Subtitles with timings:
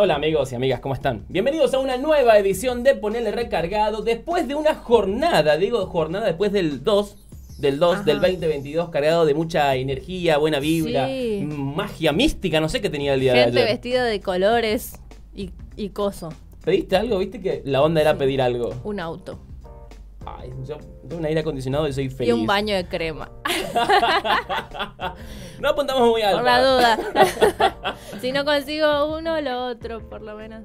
[0.00, 1.24] Hola amigos y amigas, ¿cómo están?
[1.28, 6.52] Bienvenidos a una nueva edición de Ponele Recargado después de una jornada, digo jornada después
[6.52, 7.16] del 2,
[7.58, 8.04] del 2 Ajá.
[8.04, 11.40] del 2022 cargado de mucha energía, buena vibra, Sí.
[11.50, 13.72] magia mística, no sé qué tenía el día Gente de ayer.
[13.72, 15.00] vestida de colores
[15.34, 16.28] y, y coso.
[16.64, 17.18] ¿Pediste algo?
[17.18, 18.18] ¿Viste que la onda era Sí.
[18.18, 18.74] pedir algo?
[18.84, 19.40] Un auto.
[20.36, 22.28] Ay, yo tengo un aire acondicionado y soy feliz.
[22.28, 23.30] Y un baño de crema.
[25.60, 26.38] no apuntamos muy alto.
[26.38, 26.98] Por la duda.
[28.20, 30.64] si no consigo uno, lo otro, por lo menos.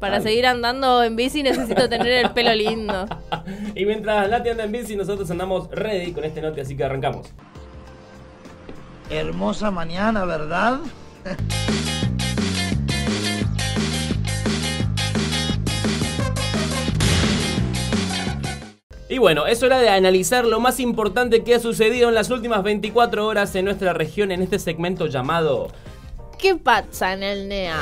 [0.00, 0.30] Para Dale.
[0.30, 3.06] seguir andando en bici necesito tener el pelo lindo.
[3.74, 7.32] Y mientras Nati anda en bici, nosotros andamos ready con este note, así que arrancamos.
[9.10, 10.80] Hermosa mañana, ¿verdad?
[19.12, 22.62] Y bueno, es hora de analizar lo más importante que ha sucedido en las últimas
[22.62, 25.68] 24 horas en nuestra región en este segmento llamado...
[26.38, 27.76] ¿Qué pasa en el NEA?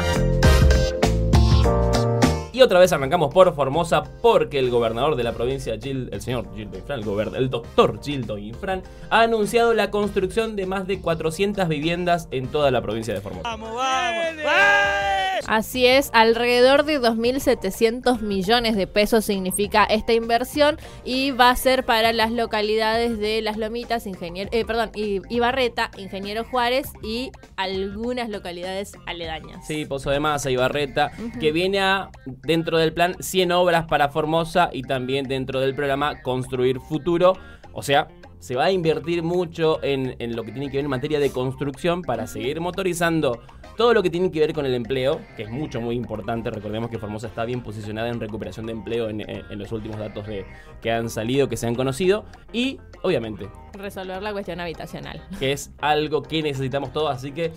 [2.53, 6.47] Y otra vez arrancamos por Formosa porque el gobernador de la provincia, Gil- el señor
[6.57, 11.01] Gildo Infran, el, gober- el doctor Gildo Infran, ha anunciado la construcción de más de
[11.01, 13.49] 400 viviendas en toda la provincia de Formosa.
[15.47, 21.85] Así es, alrededor de 2.700 millones de pesos significa esta inversión y va a ser
[21.85, 28.93] para las localidades de Las Lomitas, Ingeniero, eh, perdón, Ibarreta, Ingeniero Juárez y algunas localidades
[29.07, 29.67] aledañas.
[29.67, 34.09] Sí, Pozo de Masa y Barreta, que viene a, dentro del plan 100 obras para
[34.09, 37.35] Formosa y también dentro del programa Construir Futuro.
[37.73, 38.09] O sea,
[38.41, 41.31] se va a invertir mucho en, en lo que tiene que ver en materia de
[41.31, 43.41] construcción para seguir motorizando
[43.81, 46.51] todo lo que tiene que ver con el empleo, que es mucho, muy importante.
[46.51, 49.99] Recordemos que Formosa está bien posicionada en recuperación de empleo en, en- en los últimos
[49.99, 50.45] datos de,
[50.83, 52.27] que han salido, que se han conocido.
[52.53, 55.23] Y, obviamente, Resolver la cuestión habitacional.
[55.39, 57.11] que es algo que necesitamos todos.
[57.11, 57.53] Así que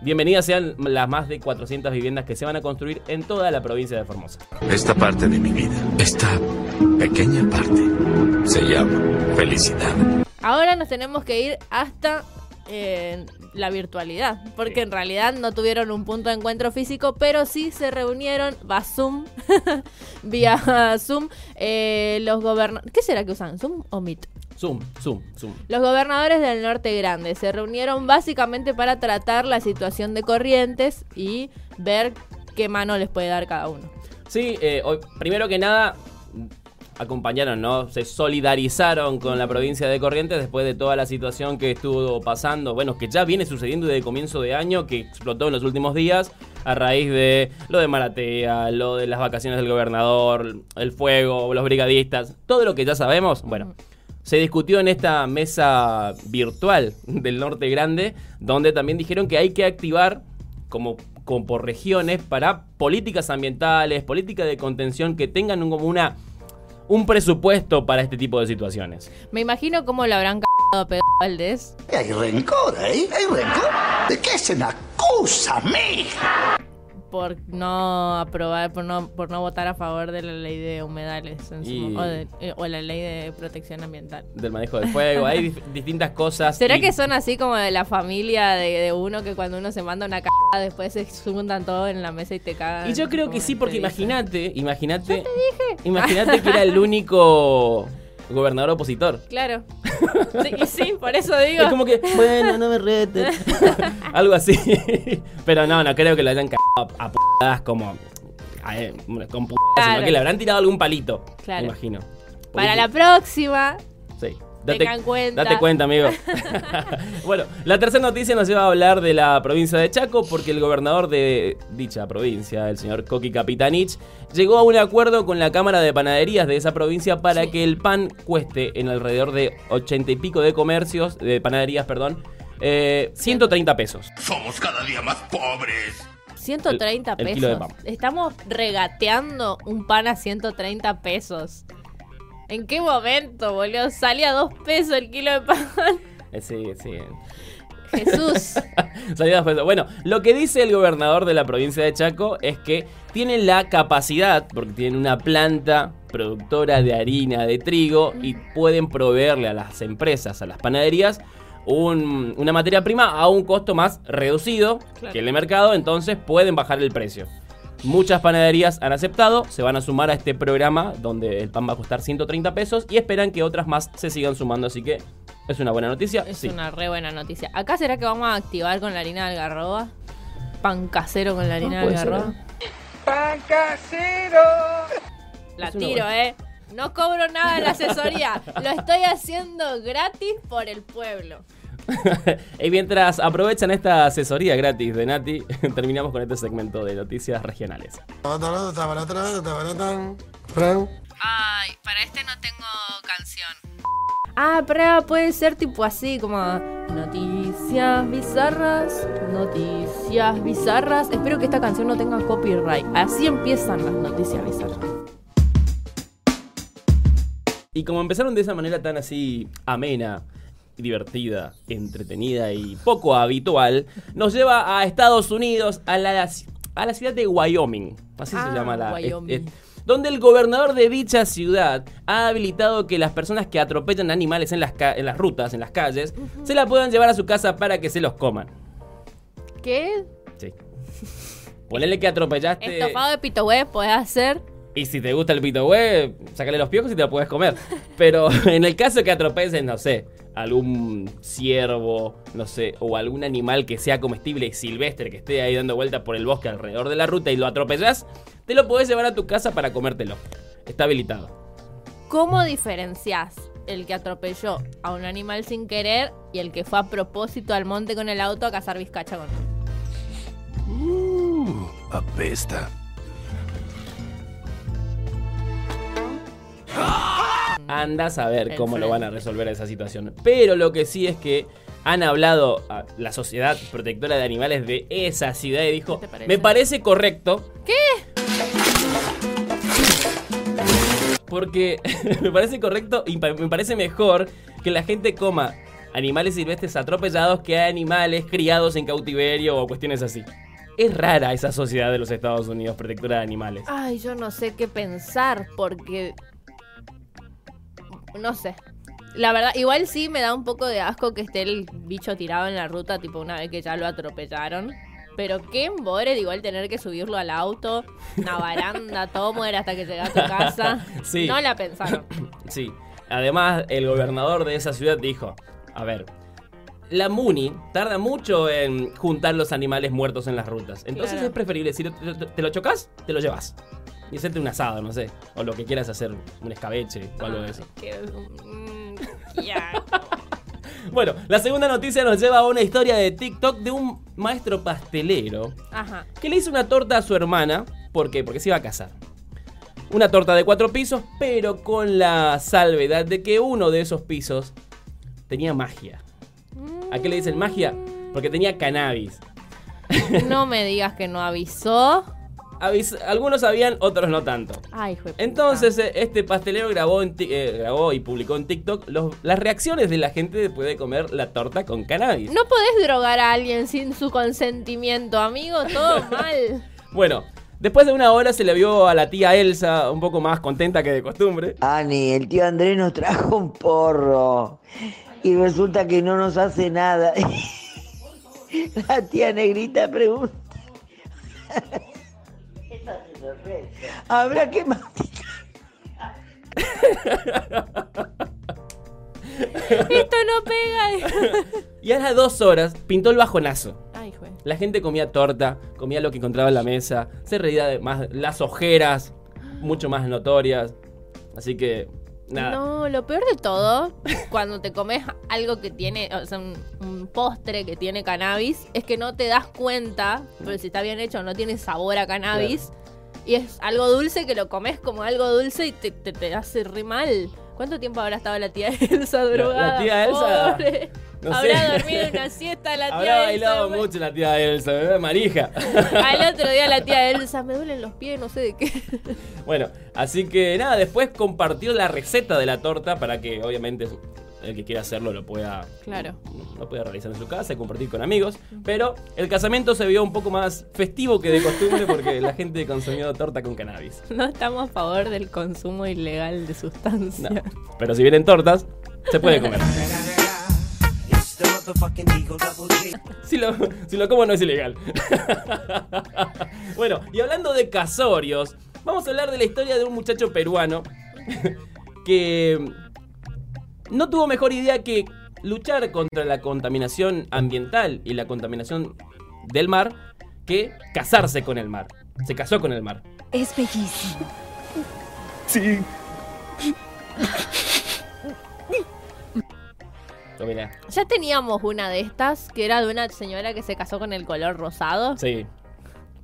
[0.00, 3.60] bienvenidas sean las más de 400 viviendas que se van a construir en toda la
[3.60, 4.38] provincia de Formosa.
[4.70, 6.28] Esta parte de mi vida, esta
[6.98, 9.94] pequeña parte, se llama felicidad.
[10.40, 12.24] Ahora nos tenemos que ir hasta
[12.68, 13.24] eh,
[13.54, 14.80] la virtualidad, porque Sí.
[14.80, 19.24] en realidad no tuvieron un punto de encuentro físico, pero sí se reunieron va Zoom,
[20.22, 22.92] vía Zoom, eh, los gobernadores...
[22.92, 23.58] ¿Qué será que usan?
[23.58, 24.26] ¿Zoom o Meet?
[24.56, 25.52] Zoom, zoom, zoom.
[25.68, 31.50] Los gobernadores del norte grande se reunieron básicamente para tratar la situación de corrientes y
[31.78, 32.12] ver
[32.56, 33.88] qué mano les puede dar cada uno.
[34.28, 35.94] Sí, eh, hoy- primero que nada,
[36.98, 37.88] acompañaron, ¿no?
[37.88, 42.74] Se solidarizaron con la provincia de Corrientes después de toda la situación que estuvo pasando,
[42.74, 46.32] bueno, que ya viene sucediendo desde comienzo de año, que explotó en los últimos días
[46.64, 51.64] a raíz de lo de Maratea, lo de las vacaciones del gobernador, el fuego, los
[51.64, 53.74] brigadistas, todo lo que ya sabemos, bueno.
[54.22, 59.64] Se discutió en esta mesa virtual del Norte Grande, donde también dijeron que hay que
[59.64, 60.22] activar
[60.68, 66.16] como, como por regiones para políticas ambientales, políticas de contención que tengan como una
[66.88, 69.10] un presupuesto para este tipo de situaciones.
[69.30, 71.76] Me imagino cómo lo habrán cagado a Pedro Valdés.
[71.92, 73.08] Hay rencor, ¿eh?
[73.14, 73.70] Hay rencor.
[74.08, 76.06] ¿De qué se me acusa a mí?
[77.10, 81.50] Por no aprobar, por no, por no votar a favor de la ley de humedales
[81.52, 84.24] en su- Y- o, de- eh, o la ley de protección ambiental.
[84.34, 86.56] Del manejo del fuego, hay distintas cosas.
[86.58, 89.72] ¿Será y- que son así como de la familia de, de uno que cuando uno
[89.72, 92.90] se manda una cagada después se juntan todos en la mesa y te cagan?
[92.90, 95.24] Y yo creo que sí, te porque imagínate, imagínate.
[95.84, 97.88] Imagínate que era el único
[98.30, 99.20] gobernador opositor.
[99.28, 99.62] Claro.
[100.42, 101.64] Sí, y sí, por eso digo.
[101.64, 103.26] Es como que, bueno, no me rete.
[104.12, 104.58] Algo así.
[105.44, 107.90] Pero no, no creo que lo hayan cagado a p***adas como.
[107.90, 107.94] a-
[109.30, 111.24] con p***adas, sino que le habrán tirado algún palito.
[111.44, 111.62] Claro.
[111.62, 112.00] Me imagino.
[112.52, 113.76] Para la próxima,
[114.20, 114.36] Sí.
[114.66, 115.44] Tengan cuenta.
[115.44, 116.08] Date cuenta, amigo.
[117.24, 120.60] bueno, la tercera noticia nos lleva a hablar de la provincia de Chaco porque el
[120.60, 123.98] gobernador de dicha provincia, el señor Coqui Capitanich,
[124.34, 127.78] llegó a un acuerdo con la Cámara de Panaderías de esa provincia para que el
[127.78, 132.22] pan cueste en alrededor de ochenta y pico de comercios, de panaderías, perdón,
[132.60, 134.10] eh, 130 pesos.
[134.20, 136.04] Somos cada día más pobres.
[136.34, 137.28] 130 El- pesos.
[137.30, 137.68] el kilo de pan.
[137.84, 141.64] Estamos regateando un pan a 130 pesos.
[142.48, 143.90] ¿En qué momento, boludo?
[143.90, 145.68] Salía a 2 pesos el kilo de pan.
[146.32, 146.92] Eh, sí, sí.
[147.90, 148.54] Jesús.
[149.64, 153.68] Bueno, lo que dice el gobernador de la provincia de Chaco es que tienen la
[153.70, 159.80] capacidad, porque tienen una planta productora de harina de trigo y pueden proveerle a las
[159.80, 161.20] empresas, a las panaderías,
[161.64, 165.12] un- una materia prima a un costo más reducido Claro.
[165.12, 167.26] que el de mercado, entonces pueden bajar el precio.
[167.84, 171.74] Muchas panaderías han aceptado, se van a sumar a este programa donde el pan va
[171.74, 175.00] a costar 130 pesos y esperan que otras más se sigan sumando, así que
[175.46, 176.24] es una buena noticia.
[176.26, 176.48] Es sí.
[176.48, 177.50] una re buena noticia.
[177.54, 179.88] ¿Acá será que vamos a activar con la harina de algarroba?
[180.60, 182.34] pan casero con la harina de ser, algarroba.
[183.04, 184.40] ¡Pan casero!
[185.56, 186.24] La tiro, buena.
[186.24, 186.34] ¿eh?
[186.74, 188.42] No cobro nada en la asesoría.
[188.62, 191.44] Lo estoy haciendo gratis por el pueblo.
[192.58, 195.40] y mientras aprovechan esta asesoría gratis de Nati,
[195.74, 198.00] terminamos con este segmento de noticias regionales.
[201.20, 202.66] Ay, para este no tengo
[203.06, 203.48] canción.
[204.36, 206.38] Ah, pero puede ser tipo así, como
[206.90, 211.10] noticias bizarras, noticias bizarras.
[211.10, 212.86] Espero que esta canción no tenga copyright.
[212.94, 214.78] Así empiezan las noticias bizarras.
[217.74, 220.22] Y como empezaron de esa manera tan así amena,
[220.78, 226.28] divertida, entretenida y poco habitual, nos lleva a Estados Unidos, a la,
[226.74, 227.96] a la ciudad de Wyoming.
[228.18, 228.92] Así Ah, se llama la...
[228.94, 229.30] Wyoming.
[229.34, 229.52] es- es-
[229.84, 234.60] donde el gobernador de dicha ciudad ha habilitado que las personas que atropellan animales en
[234.60, 237.56] las, ca- en las rutas, en las calles, se la puedan llevar a su casa
[237.56, 238.48] para que se los coman.
[239.62, 240.04] ¿Qué?
[240.36, 240.52] Sí.
[241.70, 242.78] Ponele que atropellaste...
[242.80, 244.40] Estofado de pito web podés hacer.
[244.74, 247.54] Y si te gusta el pito güey, sácale los piojos y te lo puedes comer.
[247.96, 250.06] Pero en el caso que atropelles, no sé,
[250.42, 255.54] algún ciervo, no sé, o algún animal que sea comestible y silvestre que esté ahí
[255.54, 258.06] dando vueltas por el bosque alrededor de la ruta y lo atropellas,
[258.46, 260.16] te lo puedes llevar a tu casa para comértelo.
[260.66, 261.30] Está habilitado.
[262.08, 263.36] ¿Cómo diferencias
[263.66, 267.64] el que atropelló a un animal sin querer y el que fue a propósito al
[267.64, 269.26] monte con el auto a cazar bizcacha con
[270.68, 272.68] Uh, apesta.
[277.68, 280.14] Anda a saber El cómo lo van a resolver esa situación.
[280.24, 281.46] Pero lo que sí es que
[281.84, 286.80] han hablado a la Sociedad Protectora de Animales de esa ciudad y dijo, me parece
[286.80, 287.52] correcto.
[287.64, 287.74] ¿Qué?
[291.26, 291.80] Porque
[292.22, 294.28] me parece correcto y me parece mejor
[294.62, 295.54] que la gente coma
[295.94, 300.24] animales silvestres atropellados que animales criados en cautiverio o cuestiones así.
[300.76, 303.64] Es rara esa sociedad de los Estados Unidos protectora de animales.
[303.66, 306.14] Ay, yo no sé qué pensar porque...
[308.20, 308.54] No sé.
[309.14, 312.46] La verdad, igual sí me da un poco de asco que esté el bicho tirado
[312.46, 314.72] en la ruta, tipo una vez que ya lo atropellaron.
[315.16, 317.84] Pero qué embore de igual tener que subirlo al auto,
[318.16, 320.86] una baranda, todo muere hasta que llega a tu casa.
[321.02, 321.26] Sí.
[321.26, 322.06] No la pensaron.
[322.48, 322.70] Sí.
[323.10, 325.34] Además, el gobernador de esa ciudad dijo,
[325.74, 326.04] a ver,
[326.90, 330.84] la Muni tarda mucho en juntar los animales muertos en las rutas.
[330.86, 331.26] Entonces Claro.
[331.26, 333.56] es preferible, si te lo chocas, te lo llevas.
[334.10, 335.10] Y hacerte un asado, no sé.
[335.34, 336.12] O lo que quieras hacer,
[336.42, 337.64] un escabeche o algo de eso.
[337.80, 337.98] Qué-
[338.44, 338.94] mm.
[340.92, 345.52] Bueno, la segunda noticia nos lleva a una historia de TikTok de un maestro pastelero
[345.70, 346.06] Ajá.
[346.20, 347.64] que le hizo una torta a su hermana.
[347.92, 348.24] ¿Por qué?
[348.24, 348.90] Porque se iba a casar.
[349.90, 354.52] Una torta de cuatro pisos, pero con la salvedad de que uno de esos pisos
[355.28, 356.02] tenía magia.
[356.90, 357.74] ¿A qué le dicen magia?
[358.12, 359.18] Porque tenía cannabis.
[360.26, 362.04] No me digas que no avisó.
[362.60, 364.60] Avis- Algunos sabían, otros no tanto.
[364.72, 365.22] Ay, hijo de puta.
[365.24, 369.38] Entonces, eh, este pastelero grabó, en ti- eh, grabó y publicó en TikTok los- las
[369.38, 372.30] reacciones de la gente después de comer la torta con cannabis.
[372.32, 375.58] No podés drogar a alguien sin su consentimiento, amigo.
[375.72, 376.64] Todo mal.
[376.92, 377.24] Bueno,
[377.60, 380.82] después de una hora se le vio a la tía Elsa un poco más contenta
[380.82, 381.54] que de costumbre.
[381.60, 384.60] Ani, el tío Andrés nos trajo un porro
[385.22, 387.12] y resulta que no nos hace nada.
[388.88, 390.32] La tía negrita pregunta.
[394.08, 395.26] Habrá que masticar.
[399.90, 401.64] Esto no pega.
[401.80, 403.78] Y a las dos horas pintó el bajonazo.
[403.94, 404.12] Ay,
[404.44, 408.08] La gente comía torta, comía lo que encontraba en la mesa, se reía de más
[408.10, 409.14] las ojeras,
[409.60, 410.74] mucho más notorias.
[411.36, 411.88] Así que,
[412.28, 412.50] nada.
[412.56, 413.92] No, lo peor de todo,
[414.30, 418.82] cuando te comes algo que tiene, o sea, un, un postre que tiene cannabis, es
[418.84, 422.72] que no te das cuenta, pero si está bien hecho, no tiene sabor a cannabis.
[423.28, 426.64] Y es algo dulce que lo comes como algo dulce y te, te, te hace
[426.64, 427.28] re mal.
[427.56, 429.78] ¿Cuánto tiempo habrá estado la tía Elsa drogada?
[429.82, 430.90] tía Elsa, Pobre.
[431.22, 431.72] no habrá sé.
[431.78, 433.26] dormido una siesta la tía Habrá Elsa.
[433.26, 433.80] bailado güey.
[433.80, 435.50] mucho la tía Elsa, me ve manija.
[436.04, 438.72] Al otro día la tía Elsa, me duelen los pies, no sé de qué.
[439.44, 443.88] bueno, así que nada, después compartió la receta de la torta para que obviamente
[444.42, 446.14] el que quiera hacerlo lo pueda Claro.
[446.58, 448.38] lo puede realizar en su casa y compartir con amigos.
[448.64, 452.66] Pero el casamiento se vio un poco más festivo que de costumbre porque la gente
[452.66, 454.02] consumió torta con cannabis.
[454.10, 457.42] No estamos a favor del consumo ilegal de No, sustancias.
[457.78, 458.66] pero si vienen tortas,
[459.10, 459.60] se puede comer.
[463.24, 463.54] Si lo,
[463.86, 464.74] si lo como no es ilegal.
[466.76, 470.82] bueno, y hablando de casorios, vamos a hablar de la historia de un muchacho peruano
[472.06, 472.58] que
[473.90, 475.04] no tuvo mejor idea que
[475.42, 478.96] luchar contra la contaminación ambiental y la contaminación
[479.52, 479.94] del mar
[480.46, 481.86] que casarse con el mar.
[482.26, 483.02] Se casó con el mar.
[483.32, 484.26] Es bellísimo.
[485.46, 485.78] Sí.
[490.90, 494.24] Ya teníamos una de estas, que era de una señora que se casó con el
[494.24, 495.16] color rosado.
[495.16, 495.46] Sí.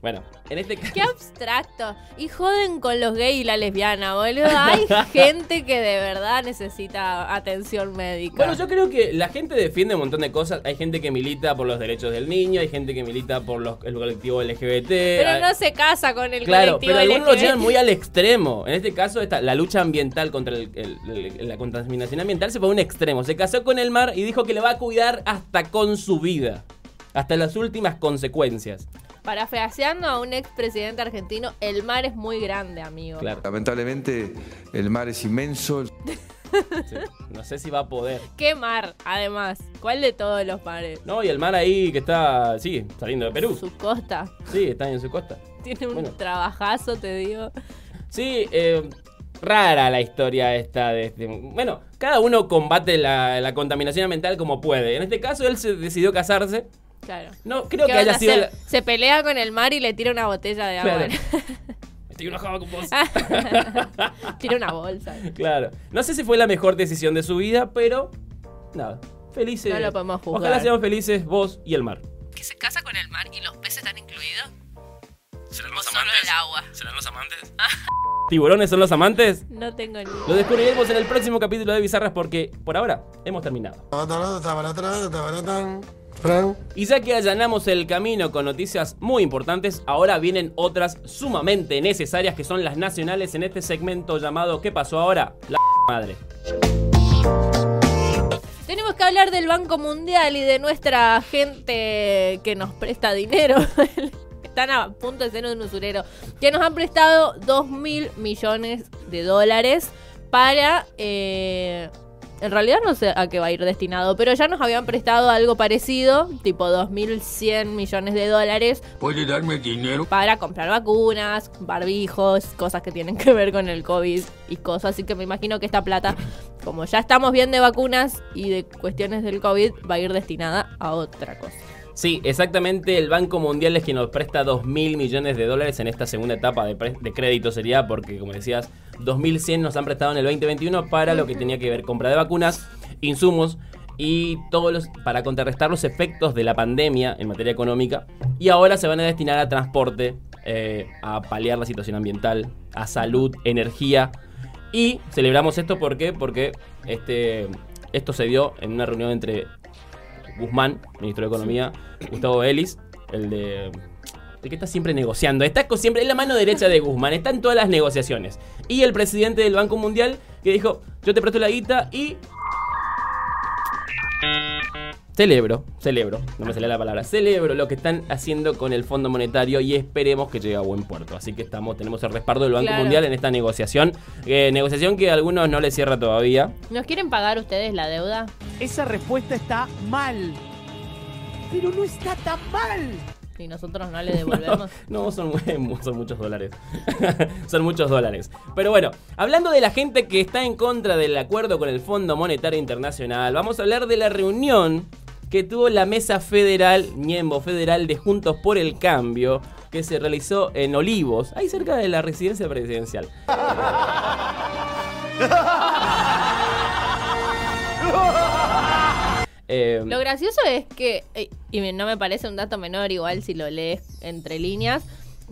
[0.05, 0.93] Bueno, en este caso.
[0.93, 1.97] Qué abstracto.
[2.19, 4.45] Y joden con los gays y la lesbiana, boludo.
[4.55, 8.37] Hay gente que de verdad necesita atención médica.
[8.37, 10.61] Bueno, yo creo que la gente defiende un montón de cosas.
[10.65, 13.79] Hay gente que milita por los derechos del niño, hay gente que milita por los,
[13.83, 14.89] el colectivo LGBT.
[14.89, 17.41] Pero hay- no se casa con el Claro, colectivo pero algunos lo LGBT.
[17.43, 18.65] llevan muy al extremo.
[18.67, 20.99] En este caso, esta, la lucha ambiental contra el- el-
[21.39, 23.25] el- la contaminación ambiental se fue a un extremo.
[23.25, 26.21] Se casó con el mar y dijo que le va a cuidar hasta con su
[26.21, 26.63] vida.
[27.15, 28.87] Hasta las últimas consecuencias.
[29.25, 33.19] Parafraseando a un expresidente argentino, el mar es muy grande, amigo.
[33.21, 33.41] Claro.
[33.43, 34.35] Lamentablemente,
[34.75, 35.87] el mar es inmenso.
[35.87, 36.97] sí.
[37.31, 38.21] No sé si va a poder.
[38.37, 39.59] ¿Qué mar, además?
[39.81, 41.01] ¿Cuál de todos los mares?
[41.07, 43.57] No, y el mar ahí que está, sí, saliendo de Perú.
[43.59, 44.27] Su costa.
[44.53, 45.39] Sí, está en su costa.
[45.63, 46.11] Tiene un Bueno.
[46.11, 47.51] trabajazo, te digo.
[48.11, 48.89] Sí, eh,
[49.41, 51.27] rara la historia esta de este.
[51.27, 54.97] Bueno, cada uno combate la, la contaminación ambiental como puede.
[54.97, 56.67] En este caso, él se decidió casarse.
[57.05, 57.31] Claro.
[57.45, 58.37] No creo ¿Qué que haya sido.
[58.37, 61.07] la- Se pelea con el mar y le tira una botella de agua.
[61.07, 61.15] Claro.
[62.11, 62.87] Estoy enojado con vos.
[64.39, 65.15] tira una bolsa.
[65.35, 65.71] claro.
[65.91, 68.11] No sé si fue la mejor decisión de su vida, pero.
[68.75, 69.01] Nada.
[69.33, 69.73] Felices.
[69.73, 70.43] No lo podemos juzgar.
[70.43, 72.01] Ojalá seamos felices vos y el mar.
[72.35, 74.49] ¿Que se casa con el mar y los peces están incluidos?
[75.51, 76.63] ¿Serán ¿O solo el agua?
[76.73, 77.39] ¿Serán los amantes?
[78.29, 79.45] ¿Tiburones son los amantes?
[79.51, 83.43] No tengo ni Lo descubriremos en el próximo capítulo de Bizarras porque por ahora hemos
[83.43, 83.77] terminado.
[86.75, 92.35] Y ya que allanamos el camino con noticias muy importantes, ahora vienen otras sumamente necesarias
[92.35, 95.35] que son las nacionales en este segmento llamado ¿Qué pasó ahora?
[95.51, 96.17] La madre.
[98.67, 103.57] Tenemos que hablar del Banco Mundial y de nuestra gente que nos presta dinero.
[104.43, 106.05] Están a punto de ser un usurero.
[106.41, 109.91] Que nos han prestado 2 mil millones de dólares
[110.31, 110.87] para...
[110.97, 111.91] eh,
[112.45, 115.31] en realidad no sé a qué va a ir destinado, pero ya nos habían prestado
[115.31, 120.05] algo parecido, tipo 2.100 millones de dólares ¿Puede darme dinero?
[120.05, 124.91] para comprar vacunas, barbijos, cosas que tienen que ver con el COVID y cosas.
[124.91, 126.17] Así que me imagino que esta plata,
[126.65, 130.77] como ya estamos bien de vacunas y de cuestiones del COVID, va a ir destinada
[130.79, 131.57] a otra cosa.
[131.95, 132.99] Sí, exactamente.
[132.99, 136.35] El Banco Mundial es quien nos presta 2 mil millones de dólares en esta segunda
[136.35, 137.53] etapa de, de crédito.
[137.53, 141.59] Sería porque, como decías, 2.100 nos han prestado en el 2021 para lo que tenía
[141.59, 142.69] que ver compra de vacunas,
[143.01, 143.59] insumos
[143.97, 148.07] y todos los para contrarrestar los efectos de la pandemia en materia económica.
[148.41, 152.89] Y ahora se van a destinar a transporte, eh, a paliar la situación ambiental, a
[152.89, 154.11] salud, energía.
[154.73, 156.53] Y celebramos esto porque
[156.87, 157.47] este,
[157.93, 159.47] esto se dio en una reunión entre
[160.39, 161.73] Guzmán, ministro de Economía,
[162.11, 162.79] Gustavo Ellis,
[163.13, 163.71] el de.
[164.43, 165.43] El que está siempre negociando.
[165.45, 167.15] Está siempre en la mano derecha de Guzmán.
[167.15, 168.39] Está en todas las negociaciones.
[168.69, 172.17] Y el presidente del Banco Mundial que dijo: Yo te presto la guita y.
[175.17, 179.09] Celebro, celebro, no me sale la palabra, celebro lo que están haciendo con el Fondo
[179.09, 181.17] Monetario y esperemos que llegue a buen puerto.
[181.17, 182.83] Así que estamos, tenemos el respaldo del Banco Claro.
[182.83, 183.93] Mundial en esta negociación.
[184.27, 186.51] Eh, negociación que a algunos no les cierra todavía.
[186.71, 188.27] ¿Nos quieren pagar ustedes la deuda?
[188.59, 190.33] Esa respuesta está mal.
[191.53, 192.91] Pero no está tan mal.
[193.39, 194.69] Y nosotros no le devolvemos.
[194.89, 196.51] No, son, mu- son muchos dólares.
[197.47, 198.33] son muchos dólares.
[198.57, 202.17] Pero bueno, hablando de la gente que está en contra del acuerdo con el Fondo
[202.17, 204.87] Monetario Internacional, vamos a hablar de la reunión
[205.35, 210.53] que tuvo la mesa federal, miembro federal de Juntos por el Cambio, que se realizó
[210.55, 213.09] en Olivos, ahí cerca de la residencia presidencial.
[219.47, 223.35] Eh, Lo gracioso es que, eh, y no me parece un dato menor, igual si
[223.35, 224.85] lo lees entre líneas,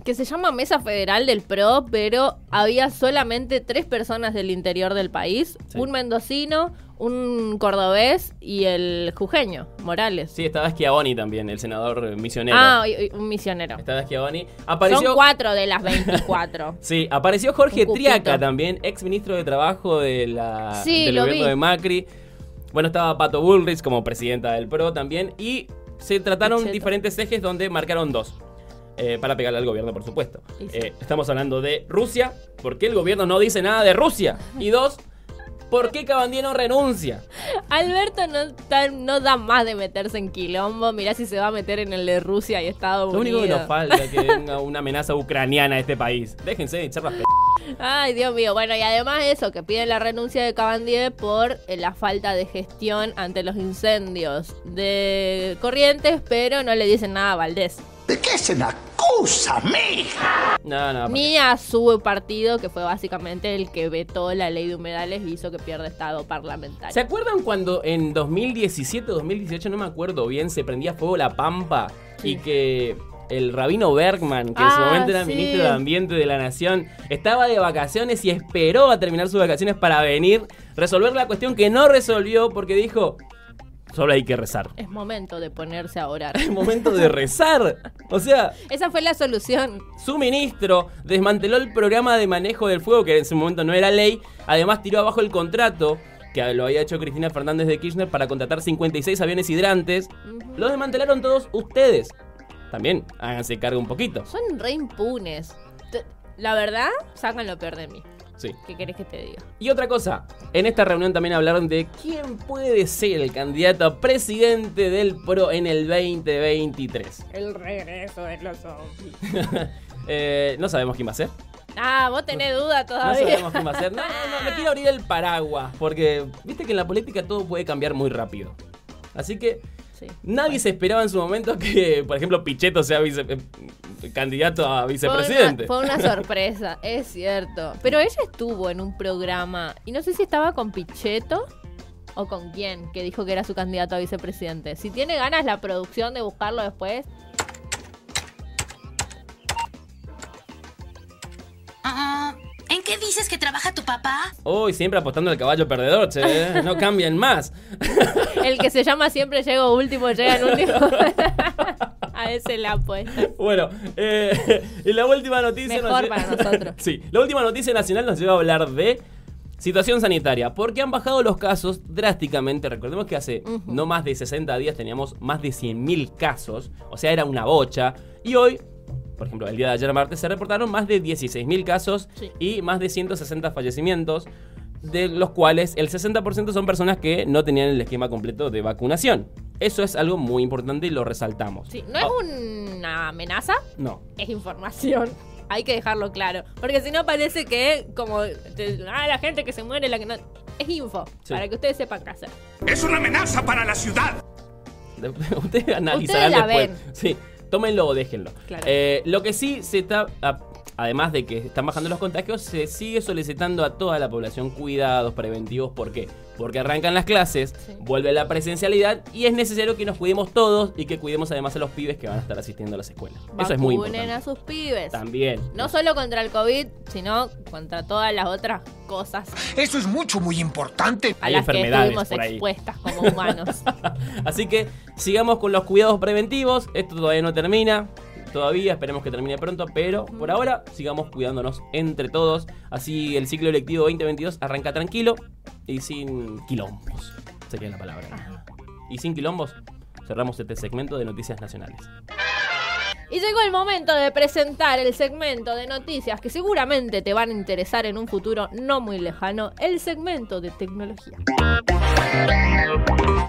[0.04, 5.10] que se llama Mesa Federal del PRO, pero había solamente tres personas del interior del
[5.10, 5.78] país, Sí.
[5.78, 6.72] un mendocino,
[7.04, 10.30] un cordobés y el jujeño, Morales.
[10.30, 12.56] sí, estaba Schiavoni también, el senador eh, misionero.
[12.60, 13.76] Ah, un misionero.
[13.76, 14.46] Estaba Schiavoni.
[14.66, 15.02] Apareció...
[15.08, 16.76] Son cuatro de las 24.
[16.80, 17.86] Sí, apareció Jorge.
[17.86, 21.48] Triaca también, ex ministro de Trabajo de la, Sí, del gobierno vi.
[21.50, 22.06] de Macri.
[22.72, 25.34] Bueno, estaba Pato Bullrich como presidenta del PRO también.
[25.38, 25.66] Y
[25.98, 26.72] se trataron Cheto.
[26.72, 28.32] diferentes ejes donde marcaron dos.
[28.96, 30.40] eh, para pegarle al gobierno, por supuesto.
[30.72, 32.32] Eh, estamos hablando de Rusia,
[32.62, 34.36] ¿por qué el gobierno no dice nada de Rusia?
[34.58, 34.98] Y dos,
[35.72, 37.22] ¿por qué Cabandier no renuncia?
[37.70, 38.22] Alberto
[38.92, 40.92] no, da más de meterse en quilombo.
[40.92, 43.56] Mirá si se va a meter en el de Rusia y Estados Lo único Unidos.
[43.56, 46.36] que nos falta es que venga una amenaza ucraniana a este país.
[46.44, 47.22] Déjense de echar las pe-
[47.78, 48.52] Ay, Dios mío.
[48.52, 52.44] Bueno, y además eso, que piden la renuncia de Cabandier por eh, la falta de
[52.44, 57.78] gestión ante los incendios de Corrientes, pero no le dicen nada a Valdés.
[58.06, 58.64] ¿De qué se me
[59.64, 60.06] mí?
[60.64, 61.08] No, no.
[61.08, 65.32] Ni a su partido, que fue básicamente el que vetó la ley de humedales y
[65.34, 66.92] hizo que pierda estado parlamentario.
[66.92, 71.30] ¿Se acuerdan cuando en 2017 o 2018, no me acuerdo bien, se prendía fuego la
[71.36, 71.88] pampa
[72.22, 72.96] y que
[73.30, 75.34] el rabino Bergman, que en su Ah, momento era sí.
[75.34, 79.74] ministro de Ambiente de la Nación, estaba de vacaciones y esperó a terminar sus vacaciones
[79.74, 80.42] para venir,
[80.76, 83.16] resolver la cuestión que no resolvió porque dijo,
[83.94, 84.70] solo hay que rezar.
[84.76, 86.36] Es momento de ponerse a orar.
[86.36, 87.76] Es momento de rezar.
[88.10, 89.80] O sea, Esa fue la solución.
[90.04, 93.90] su ministro desmanteló el programa de manejo del fuego, que en ese momento no era
[93.90, 94.20] ley.
[94.46, 95.98] Además, tiró abajo el contrato
[96.34, 100.08] que lo había hecho Cristina Fernández de Kirchner para contratar 56 aviones hidrantes.
[100.56, 102.08] Lo desmantelaron todos ustedes.
[102.70, 104.24] También háganse cargo un poquito.
[104.24, 105.54] Son re impunes.
[106.38, 108.02] La verdad, sacan lo peor de mí.
[108.36, 108.50] Sí.
[108.66, 109.42] ¿Qué querés que te diga?
[109.60, 114.00] Y otra cosa, en esta reunión también hablaron de quién puede ser el candidato a
[114.00, 117.26] presidente del PRO en el 2023.
[117.32, 119.48] El regreso de los zombies.
[120.08, 121.28] Eh, no sabemos quién va a ser.
[121.76, 123.22] Ah, vos tenés duda No todavía.
[123.22, 123.92] sabemos quién va a ser.
[123.92, 125.72] No, no, no, me quiero abrir el paraguas.
[125.78, 128.52] Porque viste que en la política todo puede cambiar muy rápido.
[129.14, 129.60] Así que
[130.02, 130.12] Sí.
[130.22, 134.86] nadie se esperaba en su momento que, por ejemplo, Pichetto sea vice- eh, candidato a
[134.86, 135.66] vicepresidente.
[135.66, 137.74] Fue una, fue una sorpresa, es cierto.
[137.82, 141.46] Pero ella estuvo en un programa y no sé si estaba con Pichetto
[142.14, 144.76] o con quién, que dijo que era su candidato a vicepresidente.
[144.76, 147.06] Si tiene ganas la producción de buscarlo después,
[151.84, 152.41] Ah, ¿En
[152.92, 154.32] qué dices que trabaja tu papá?
[154.44, 156.20] Uy, siempre apostando al caballo perdedor, che.
[156.22, 156.62] ¿eh?
[156.62, 157.52] No cambian más.
[158.44, 160.72] el que se llama siempre llego último, llega en último.
[162.14, 163.28] a ese la apuesta.
[163.38, 165.80] Bueno, eh, y la última noticia...
[165.82, 166.74] Mejor lle- para nosotros.
[166.78, 169.00] sí, la última noticia nacional nos lleva a hablar de
[169.58, 172.68] situación sanitaria, porque han bajado los casos drásticamente.
[172.68, 177.12] Recordemos que hace no más de 60 días teníamos más de 100.000 casos, o sea,
[177.12, 177.94] era una bocha.
[178.24, 178.60] Y hoy,
[179.22, 182.32] por ejemplo, el día de ayer martes, se reportaron más de 16.000 casos Sí.
[182.40, 184.24] y más de 160 fallecimientos,
[184.82, 189.28] de los cuales el 60% son personas que no tenían el esquema completo de vacunación.
[189.60, 191.68] Eso es algo muy importante y lo resaltamos.
[191.68, 192.08] Sí, no es Ah,
[192.76, 195.08] una amenaza, No, es información.
[195.48, 196.42] Hay que dejarlo claro.
[196.60, 198.22] Porque si no parece que como
[198.56, 200.14] te- ah, la gente que se muere, la que no.
[200.58, 201.04] Es info.
[201.22, 201.32] Sí.
[201.34, 202.28] Para que ustedes sepan qué hacer.
[202.66, 204.14] Es una amenaza para la ciudad.
[205.36, 206.68] Ustedes analizarán la después.
[206.84, 206.94] ven.
[206.94, 207.16] Sí,
[207.52, 208.30] tómenlo o déjenlo.
[208.46, 208.64] Claro.
[208.66, 210.06] Eh, lo que sí se está.
[210.76, 215.12] Además de que están bajando los contagios, se sigue solicitando a toda la población cuidados
[215.14, 215.72] preventivos.
[215.72, 216.08] ¿Por qué?
[216.38, 217.74] Porque arrancan las clases, Sí.
[217.80, 221.58] vuelve la presencialidad y es necesario que nos cuidemos todos y que cuidemos además a
[221.58, 223.20] los pibes que van a estar asistiendo a las escuelas.
[223.38, 224.30] Eso es muy Vacunen importante.
[224.30, 224.90] a sus pibes.
[224.92, 225.40] También.
[225.54, 230.38] No solo contra el COVID, sino contra todas las otras cosas Eso es mucho, muy
[230.40, 231.14] importante.
[231.20, 232.30] a Hay las que enfermedades estuvimos por ahí.
[232.32, 233.62] expuestas como humanos.
[234.24, 236.66] Así que sigamos con los cuidados preventivos.
[236.74, 237.88] Esto todavía no termina.
[238.32, 242.46] Todavía esperemos que termine pronto, pero por ahora sigamos cuidándonos entre todos.
[242.70, 245.14] Así el ciclo electivo 2022 arranca tranquilo
[245.66, 247.12] y sin quilombos.
[247.48, 248.44] Sería la palabra.
[248.88, 249.54] Y sin quilombos
[250.06, 251.78] cerramos este segmento de noticias nacionales.
[253.10, 257.32] Y llegó el momento de presentar el segmento de noticias que seguramente te van a
[257.34, 261.18] interesar en un futuro no muy lejano, el segmento de tecnología.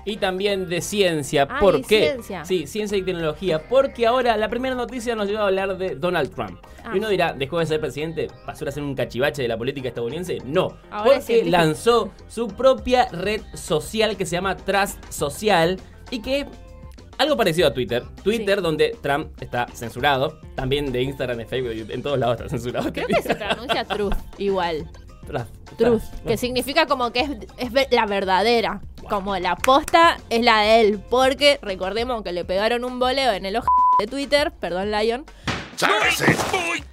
[0.05, 1.47] Y también de ciencia.
[1.47, 2.01] ¿Por qué?
[2.11, 2.43] ciencia.
[2.45, 3.61] Sí, ciencia y tecnología.
[3.69, 6.59] Porque ahora la primera noticia nos lleva a hablar de Donald Trump.
[6.83, 6.91] Ah.
[6.93, 8.27] Y uno dirá, ¿dejó de ser presidente?
[8.45, 10.39] ¿Pasó a ser un cachivache de la política estadounidense?
[10.45, 10.77] No.
[10.91, 15.79] Ahora porque lanzó su propia red social que se llama Trust Social.
[16.11, 16.45] Y que
[17.17, 18.03] algo parecido a Twitter.
[18.23, 18.61] Twitter, Sí.
[18.63, 20.41] donde Trump está censurado.
[20.55, 22.91] También de Instagram, de Facebook, en todos lados está censurado.
[22.91, 24.85] Creo que se pronuncia truth igual.
[25.25, 25.49] Trust.
[25.77, 26.25] Truth, Trust.
[26.25, 27.21] que significa como que
[27.57, 28.81] es, la verdadera.
[29.09, 31.03] Como la posta es la de él.
[31.09, 33.67] Porque recordemos que le pegaron un boleo en el ojo
[33.99, 35.25] de Twitter, perdón Lion,
[36.53, 36.83] Uy.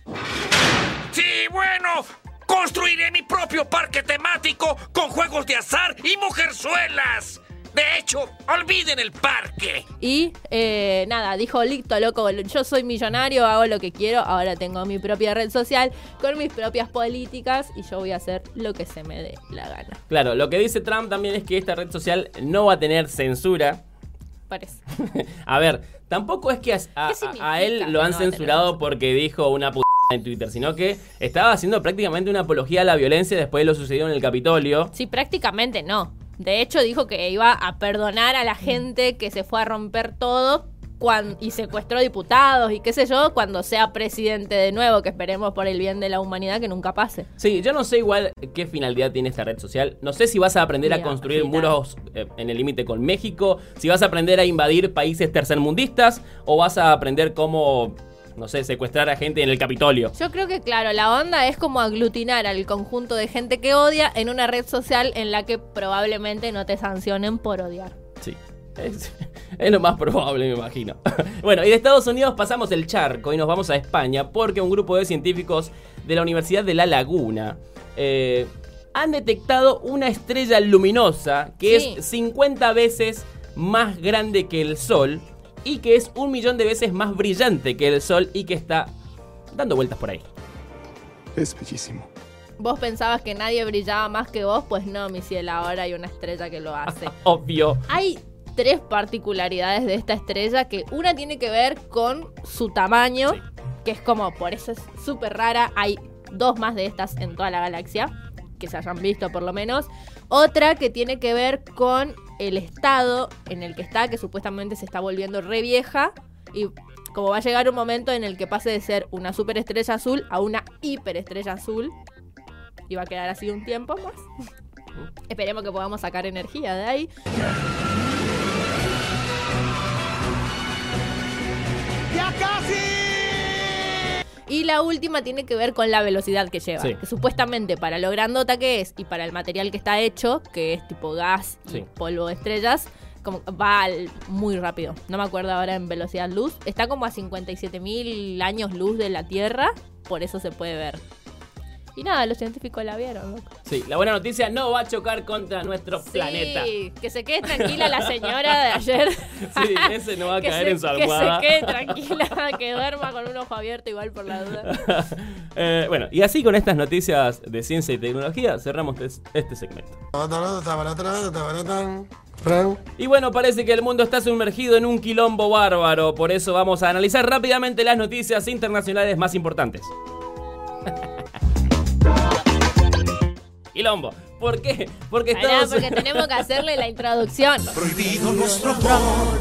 [1.13, 2.05] Sí, bueno.
[2.47, 7.41] Construiré mi propio parque temático con juegos de azar y mujerzuelas.
[7.75, 9.85] De hecho, olviden el parque.
[10.01, 14.85] Y eh, nada, dijo, listo, loco, yo soy millonario, hago lo que quiero, ahora tengo
[14.87, 18.87] mi propia red social con mis propias políticas y yo voy a hacer lo que
[18.87, 19.97] se me dé la gana.
[20.09, 23.09] Claro, lo que dice Trump también es que esta red social no va a tener
[23.09, 23.85] censura.
[24.49, 24.79] Parece.
[25.47, 28.79] A ver, tampoco es que a, a- ¿Qué significa a él lo han no censurado
[28.79, 29.81] porque dijo una p
[30.13, 33.77] en Twitter, sino que estaba haciendo prácticamente una apología a la violencia después de lo
[33.77, 34.91] sucedido en el Capitolio.
[34.93, 36.13] Sí, prácticamente no.
[36.41, 40.17] De hecho, dijo que iba a perdonar a la gente que se fue a romper
[40.17, 40.71] todo
[41.39, 45.67] y secuestró diputados y qué sé yo, cuando sea presidente de nuevo, que esperemos por
[45.67, 47.27] el bien de la humanidad que nunca pase.
[47.37, 49.99] Sí, yo no sé igual qué finalidad tiene esta red social.
[50.01, 53.59] No sé si vas a aprender a construir muros eh, en el límite con México,
[53.77, 57.95] si vas a aprender a invadir países tercermundistas o vas a aprender cómo,
[58.37, 60.13] no sé, secuestrar a gente en el Capitolio.
[60.19, 64.11] Yo creo que, claro, la onda es como aglutinar al conjunto de gente que odia
[64.15, 67.93] en una red social en la que probablemente no te sancionen por odiar.
[68.21, 68.35] Sí.
[68.77, 69.13] Es,
[69.59, 70.97] es lo más probable, me imagino.
[71.43, 74.71] bueno, y de Estados Unidos pasamos el charco y nos vamos a España porque un
[74.71, 75.71] grupo de científicos
[76.07, 77.59] de la Universidad de La Laguna
[77.97, 78.47] eh,
[78.95, 81.95] han detectado una estrella luminosa que Sí.
[81.99, 83.25] es 50 veces
[83.57, 85.21] más grande que el Sol
[85.65, 88.87] y que es un millón de veces más brillante que el Sol y que está
[89.55, 90.21] dando vueltas por ahí.
[91.37, 92.07] Es bellísimo.
[92.59, 96.07] Vos pensabas que nadie brillaba más que vos, pues no, mi cielo, ahora hay una
[96.09, 97.07] estrella que lo hace.
[97.25, 97.79] Obvio.
[97.89, 98.19] Hay
[98.55, 103.41] tres particularidades de esta estrella que una tiene que ver con su tamaño, Sí.
[103.85, 105.73] que es como, por eso es súper rara.
[105.77, 105.99] Hay
[106.33, 108.09] dos más de estas en toda la galaxia,
[108.59, 109.87] que se hayan visto por lo menos.
[110.31, 114.85] Otra que tiene que ver con el estado en el que está, que supuestamente se
[114.85, 116.13] está volviendo re vieja.
[116.55, 116.69] Y
[117.13, 120.25] como va a llegar un momento en el que pase de ser una superestrella azul
[120.31, 121.91] a una hiperestrella azul.
[122.89, 124.49] Y va a quedar así un tiempo más.
[125.29, 127.09] Esperemos que podamos sacar energía de ahí.
[132.15, 133.00] ¡Ya casi!
[134.51, 136.83] Y la última tiene que ver con la velocidad que lleva.
[136.83, 136.95] Sí.
[136.97, 140.75] Que supuestamente para lo grandota que es y para el material que está hecho, que
[140.75, 141.85] es tipo gas y Sí.
[141.95, 142.89] polvo de estrellas,
[143.23, 144.95] como va al- muy rápido.
[145.09, 146.55] No me acuerdo ahora en velocidad luz.
[146.65, 149.71] Está como a 57.000 años luz de la Tierra,
[150.09, 150.99] por eso se puede ver.
[152.01, 153.43] Y nada, los científicos la vieron, loco.
[153.63, 156.65] Sí, la buena noticia no va a chocar contra nuestro planeta.
[156.65, 159.09] Sí, que se quede tranquila la señora de ayer.
[159.41, 161.41] Sí, ese no va a caer se- en su almohada.
[161.41, 165.07] Que se quede tranquila, que duerma con un ojo abierto igual por la duda.
[165.57, 169.91] Eh, bueno, y así con estas noticias de ciencia y tecnología cerramos es- este segmento.
[172.97, 176.83] Y bueno, parece que el mundo está sumergido en un quilombo bárbaro, por eso vamos
[176.85, 179.83] a analizar rápidamente las noticias internacionales más importantes.
[183.81, 184.89] Quilombo, ¿por qué?
[185.09, 185.71] Porque Pará, estamos...
[185.71, 187.65] porque tenemos que hacerle la introducción.
[187.75, 189.39] Prohibido nuestro amor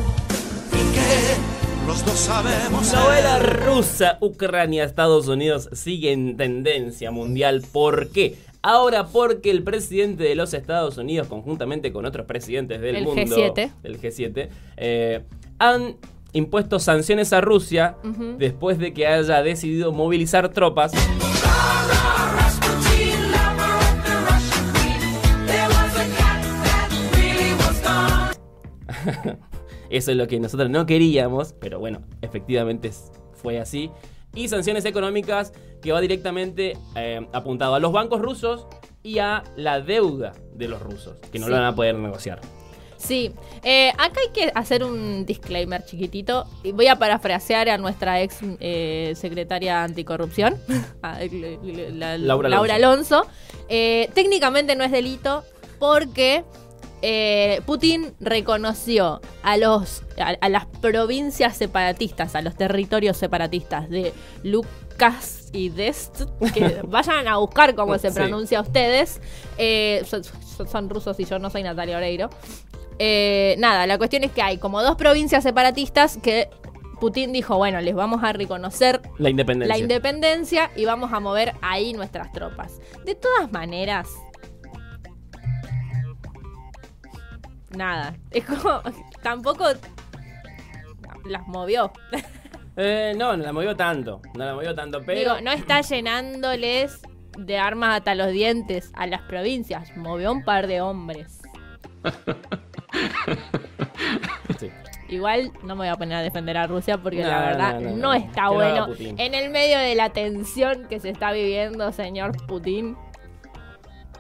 [0.72, 7.64] y que los dos sabemos Novela rusa, Ucrania, Estados Unidos sigue en tendencia mundial.
[7.70, 8.38] ¿Por qué?
[8.62, 13.22] Ahora porque el presidente de los Estados Unidos, conjuntamente con otros presidentes del El mundo,
[13.22, 13.72] G7.
[13.84, 15.22] el G7, eh,
[15.60, 15.98] han
[16.32, 17.98] impuesto sanciones a Rusia
[18.38, 20.94] después de que haya decidido movilizar tropas.
[29.90, 32.92] Eso es lo que nosotros no queríamos, pero bueno, efectivamente
[33.34, 33.90] fue así.
[34.36, 38.68] Y sanciones económicas que va directamente eh, apuntado a los bancos rusos
[39.02, 41.52] y a la deuda de los rusos, que no Sí.
[41.52, 42.40] lo van a poder negociar.
[42.98, 43.32] Sí,
[43.64, 46.46] eh, acá hay que hacer un disclaimer chiquitito.
[46.74, 50.56] Voy a parafrasear a nuestra ex eh, secretaria anticorrupción,
[51.02, 53.26] a- la- la- Laura Laura Alonso.
[54.14, 55.44] Técnicamente no es delito
[55.80, 56.44] porque
[57.02, 64.14] eh, Putin reconoció a, los, a, a las provincias separatistas, a los territorios separatistas de
[64.44, 66.22] Lucas y Dest,
[66.54, 68.16] que vayan a buscar cómo se Sí.
[68.16, 69.22] pronuncia a ustedes.
[69.58, 70.04] Eh,
[70.70, 72.30] son rusos y yo no soy Natalia Oreiro.
[73.00, 76.50] Eh, nada, la cuestión es que hay como dos provincias separatistas que
[77.00, 79.74] Putin dijo, bueno, les vamos a reconocer La independencia.
[79.74, 82.74] la independencia y vamos a mover ahí nuestras tropas.
[83.06, 84.10] De todas maneras,
[87.76, 88.82] nada, es como,
[89.24, 89.66] tampoco
[91.26, 91.92] las movió.
[92.76, 94.22] Eh, no, no la movió tanto.
[94.36, 95.20] No la movió tanto, pero.
[95.20, 97.02] Digo, no está llenándoles
[97.38, 101.42] de armas hasta los dientes a las provincias, movió un par de hombres.
[104.60, 104.72] Sí.
[105.10, 107.82] Igual no me voy a poner a defender a Rusia porque No, la verdad no,
[107.82, 108.14] no, no, no.
[108.14, 108.88] está bueno.
[109.00, 112.98] En el medio de la tensión que se está viviendo, señor Putin.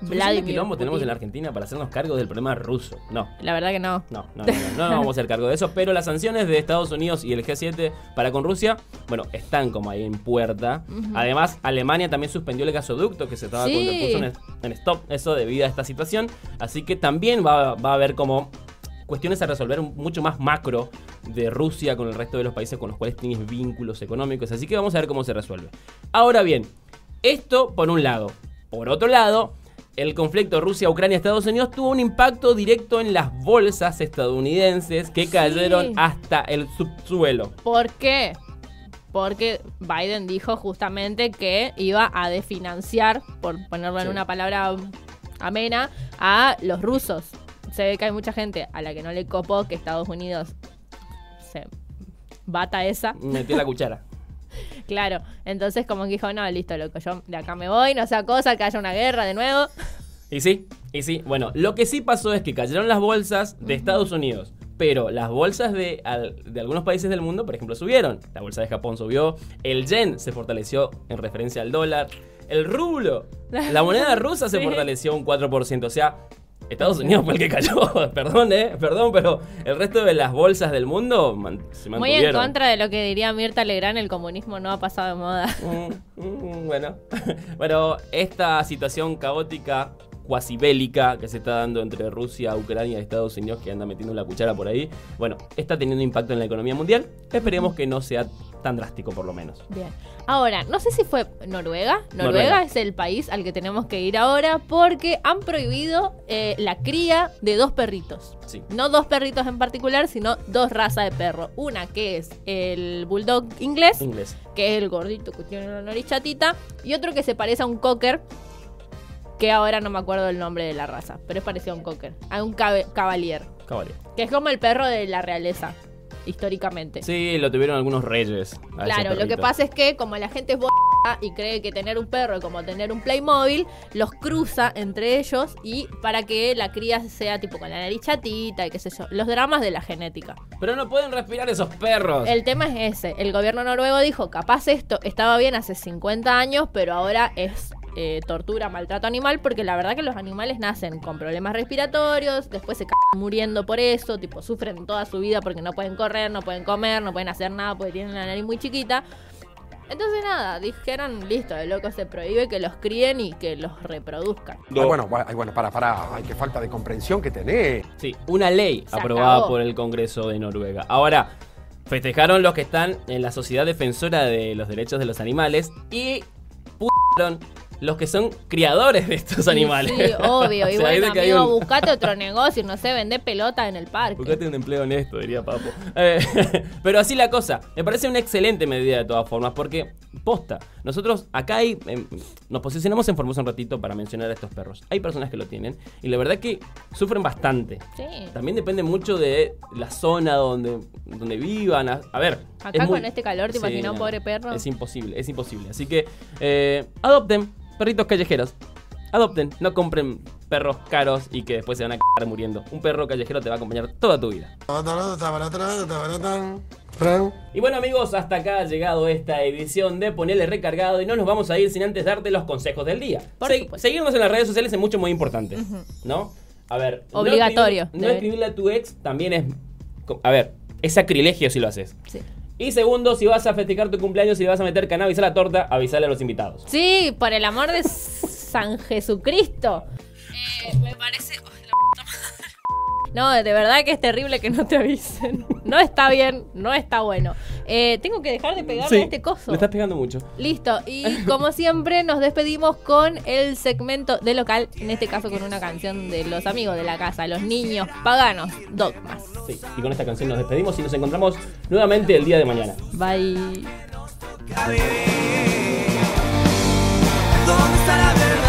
[0.01, 1.03] Vladimir quilombo tenemos Putin.
[1.03, 2.97] en la Argentina para hacernos cargo del problema ruso.
[3.11, 3.27] No.
[3.41, 4.03] La verdad que no.
[4.09, 6.57] No, no, no, no, no vamos a hacer cargo de eso, pero las sanciones de
[6.57, 10.83] Estados Unidos y el G7 para con Rusia, bueno, están como ahí en puerta.
[11.13, 13.73] Además, Alemania también suspendió el gasoducto que se estaba Sí.
[13.73, 14.33] con- puso en,
[14.63, 16.27] en stop eso debido a esta situación,
[16.59, 18.49] así que también va, va a haber como
[19.05, 20.89] cuestiones a resolver mucho más macro
[21.27, 24.67] de Rusia con el resto de los países con los cuales tienes vínculos económicos, así
[24.67, 25.69] que vamos a ver cómo se resuelve.
[26.11, 26.65] Ahora bien,
[27.23, 28.31] esto por un lado.
[28.69, 29.53] Por otro lado,
[29.95, 36.41] el conflicto Rusia-Ucrania-Estados Unidos tuvo un impacto directo en las bolsas estadounidenses que cayeron hasta
[36.41, 37.51] el subsuelo.
[37.63, 38.33] ¿Por qué?
[39.11, 44.11] Porque Biden dijo justamente que iba a desfinanciar, por ponerlo en Sí.
[44.11, 44.75] una palabra
[45.39, 47.25] amena, a los rusos.
[47.73, 50.55] Se ve que hay mucha gente a la que no le copó que Estados Unidos
[51.51, 51.67] se
[52.45, 53.13] bata esa.
[53.13, 54.03] Metió la cuchara.
[54.89, 58.25] Claro, entonces como que dijo, no, listo, loco, yo de acá me voy, no sea
[58.25, 59.67] cosa que haya una guerra de nuevo.
[60.31, 61.21] Y sí, y sí.
[61.25, 64.51] Bueno, lo que sí pasó es que cayeron las bolsas de Estados Unidos.
[64.77, 68.19] Pero las bolsas de, al- de algunos países del mundo, por ejemplo, subieron.
[68.33, 69.35] La bolsa de Japón subió.
[69.61, 72.07] El yen se fortaleció en referencia al dólar.
[72.47, 74.63] El rublo, la moneda rusa se Sí.
[74.63, 75.83] fortaleció un 4%.
[75.85, 76.15] O sea,
[76.69, 77.75] Estados Unidos fue el que cayó.
[78.13, 82.35] perdón, eh, perdón, pero el resto de las bolsas del mundo man- se Muy mantuvieron.
[82.35, 85.47] en contra de lo que diría Mirta Legrand, el comunismo no ha pasado de moda.
[85.63, 86.95] Mm, mm, bueno,
[87.57, 89.91] bueno, esta situación caótica,
[90.29, 94.13] cuasi bélica que se está dando entre Rusia, Ucrania y Estados Unidos, que anda metiendo
[94.13, 94.87] la cuchara por ahí,
[95.17, 97.07] bueno, está teniendo impacto en la economía mundial.
[97.33, 98.27] Esperemos que no sea
[98.61, 99.63] tan drástico, por lo menos.
[99.69, 99.87] Bien.
[100.27, 102.01] Ahora, no sé si fue Noruega.
[102.13, 102.63] Noruega, Noruega.
[102.63, 107.31] es el país al que tenemos que ir ahora porque han prohibido eh, la cría
[107.41, 108.37] de dos perritos.
[108.45, 108.61] Sí.
[108.69, 111.49] No dos perritos en particular, sino dos razas de perro.
[111.55, 114.35] Una que es el bulldog inglés, Inglés.
[114.53, 117.65] que es el gordito que tiene la nariz chatita, y otro que se parece a
[117.65, 118.21] un cocker,
[119.39, 121.83] que ahora no me acuerdo el nombre de la raza, pero es parecido a un
[121.83, 123.95] cocker, a un cavalier, Caballero.
[124.15, 125.73] que es como el perro de la realeza,
[126.25, 127.01] históricamente.
[127.01, 128.59] Sí, lo tuvieron algunos reyes.
[128.83, 130.59] Claro, lo que pasa es que como la gente es
[131.21, 135.55] y cree que tener un perro es como tener un Playmobil, los cruza entre ellos
[135.63, 139.05] y para que la cría sea tipo con la nariz chatita y qué sé yo,
[139.09, 140.35] los dramas de la genética.
[140.59, 142.27] Pero no pueden respirar esos perros.
[142.27, 146.69] El tema es ese, el gobierno noruego dijo, capaz esto estaba bien hace 50 años,
[146.73, 151.17] pero ahora es eh, tortura, maltrato animal, porque la verdad que los animales nacen con
[151.17, 155.73] problemas respiratorios, después se caen muriendo por eso, tipo sufren toda su vida porque no
[155.73, 159.03] pueden correr, no pueden comer, no pueden hacer nada porque tienen la nariz muy chiquita.
[159.89, 164.59] Entonces nada, dijeron, listo, el loco se prohíbe que los críen y que los reproduzcan.
[164.69, 166.13] Ay, bueno, ay, bueno, para, para.
[166.13, 167.87] Ay, qué falta de comprensión que tenés.
[167.97, 169.47] Sí, una ley Se aprobada acabó.
[169.47, 170.85] por el Congreso de Noruega.
[170.87, 171.31] Ahora,
[171.87, 176.23] festejaron los que están en la Sociedad Defensora de los Derechos de los Animales y
[176.77, 177.39] pudieron
[177.81, 179.93] los que son criadores de estos animales.
[179.95, 180.65] Sí, obvio.
[180.69, 184.15] O sea, bueno, amigo, un- buscate otro negocio, no sé, vende pelota en el parque.
[184.15, 185.69] Buscate un empleo honesto, diría Papo.
[185.95, 186.19] Eh,
[186.83, 187.61] pero así la cosa.
[187.75, 189.91] Me parece una excelente medida de todas formas, porque,
[190.23, 192.05] posta, nosotros acá hay, em,
[192.49, 194.83] nos posicionamos en Formosa un ratito para mencionar a estos perros.
[194.89, 196.59] Hay personas que lo tienen y la verdad que
[196.93, 197.79] sufren bastante.
[197.97, 198.03] Sí.
[198.33, 201.89] También depende mucho de la zona donde, donde vivan.
[201.89, 202.39] A, a ver.
[202.63, 204.51] Acá es muy- con este calor, ¿te imaginas un pobre perro?
[204.53, 205.69] Es imposible, es imposible.
[205.69, 206.05] Así que
[206.39, 208.55] eh, adopten perritos callejeros.
[209.11, 210.19] Adopten, no compren
[210.49, 212.63] perros caros y que después se van a cagar muriendo.
[212.71, 214.55] Un perro callejero te va a acompañar toda tu vida.
[217.53, 221.25] Y bueno amigos, hasta acá ha llegado esta edición de Ponele Recargado y no nos
[221.25, 223.21] vamos a ir sin antes darte los consejos del día.
[223.47, 225.57] Se- seguirnos en las redes sociales es mucho muy importante,
[226.03, 226.33] ¿no?
[226.67, 227.83] A ver, no Obligatorio.
[227.85, 229.45] escribir- No, escribirle a tu ex también es...
[230.23, 231.95] A ver, es sacrilegio si lo haces.
[232.07, 232.19] Sí.
[232.57, 235.21] Y segundo, si vas a festejar tu cumpleaños y le vas a meter cannabis a
[235.21, 236.63] la torta, avisale a los invitados.
[236.67, 237.83] Sí, por el amor de
[238.49, 239.85] San Jesucristo.
[240.65, 241.39] Eh, me parece.
[241.41, 241.59] Madre.
[243.13, 245.45] No, de verdad que es terrible que no te avisen.
[245.63, 247.35] No está bien, no está bueno.
[247.65, 249.51] Eh, tengo que dejar de pegarle a este coso.
[249.51, 250.19] Le estás pegando mucho.
[250.37, 255.43] Listo, y como siempre nos despedimos con el segmento de local, en este caso con
[255.43, 259.23] una canción de los amigos de la casa, los niños paganos, dogmas.
[259.45, 261.35] Sí, y con esta canción nos despedimos y nos encontramos
[261.69, 262.75] nuevamente el día de mañana.
[262.93, 263.65] Bye.
[267.49, 268.48] ¿Dónde está la verdad?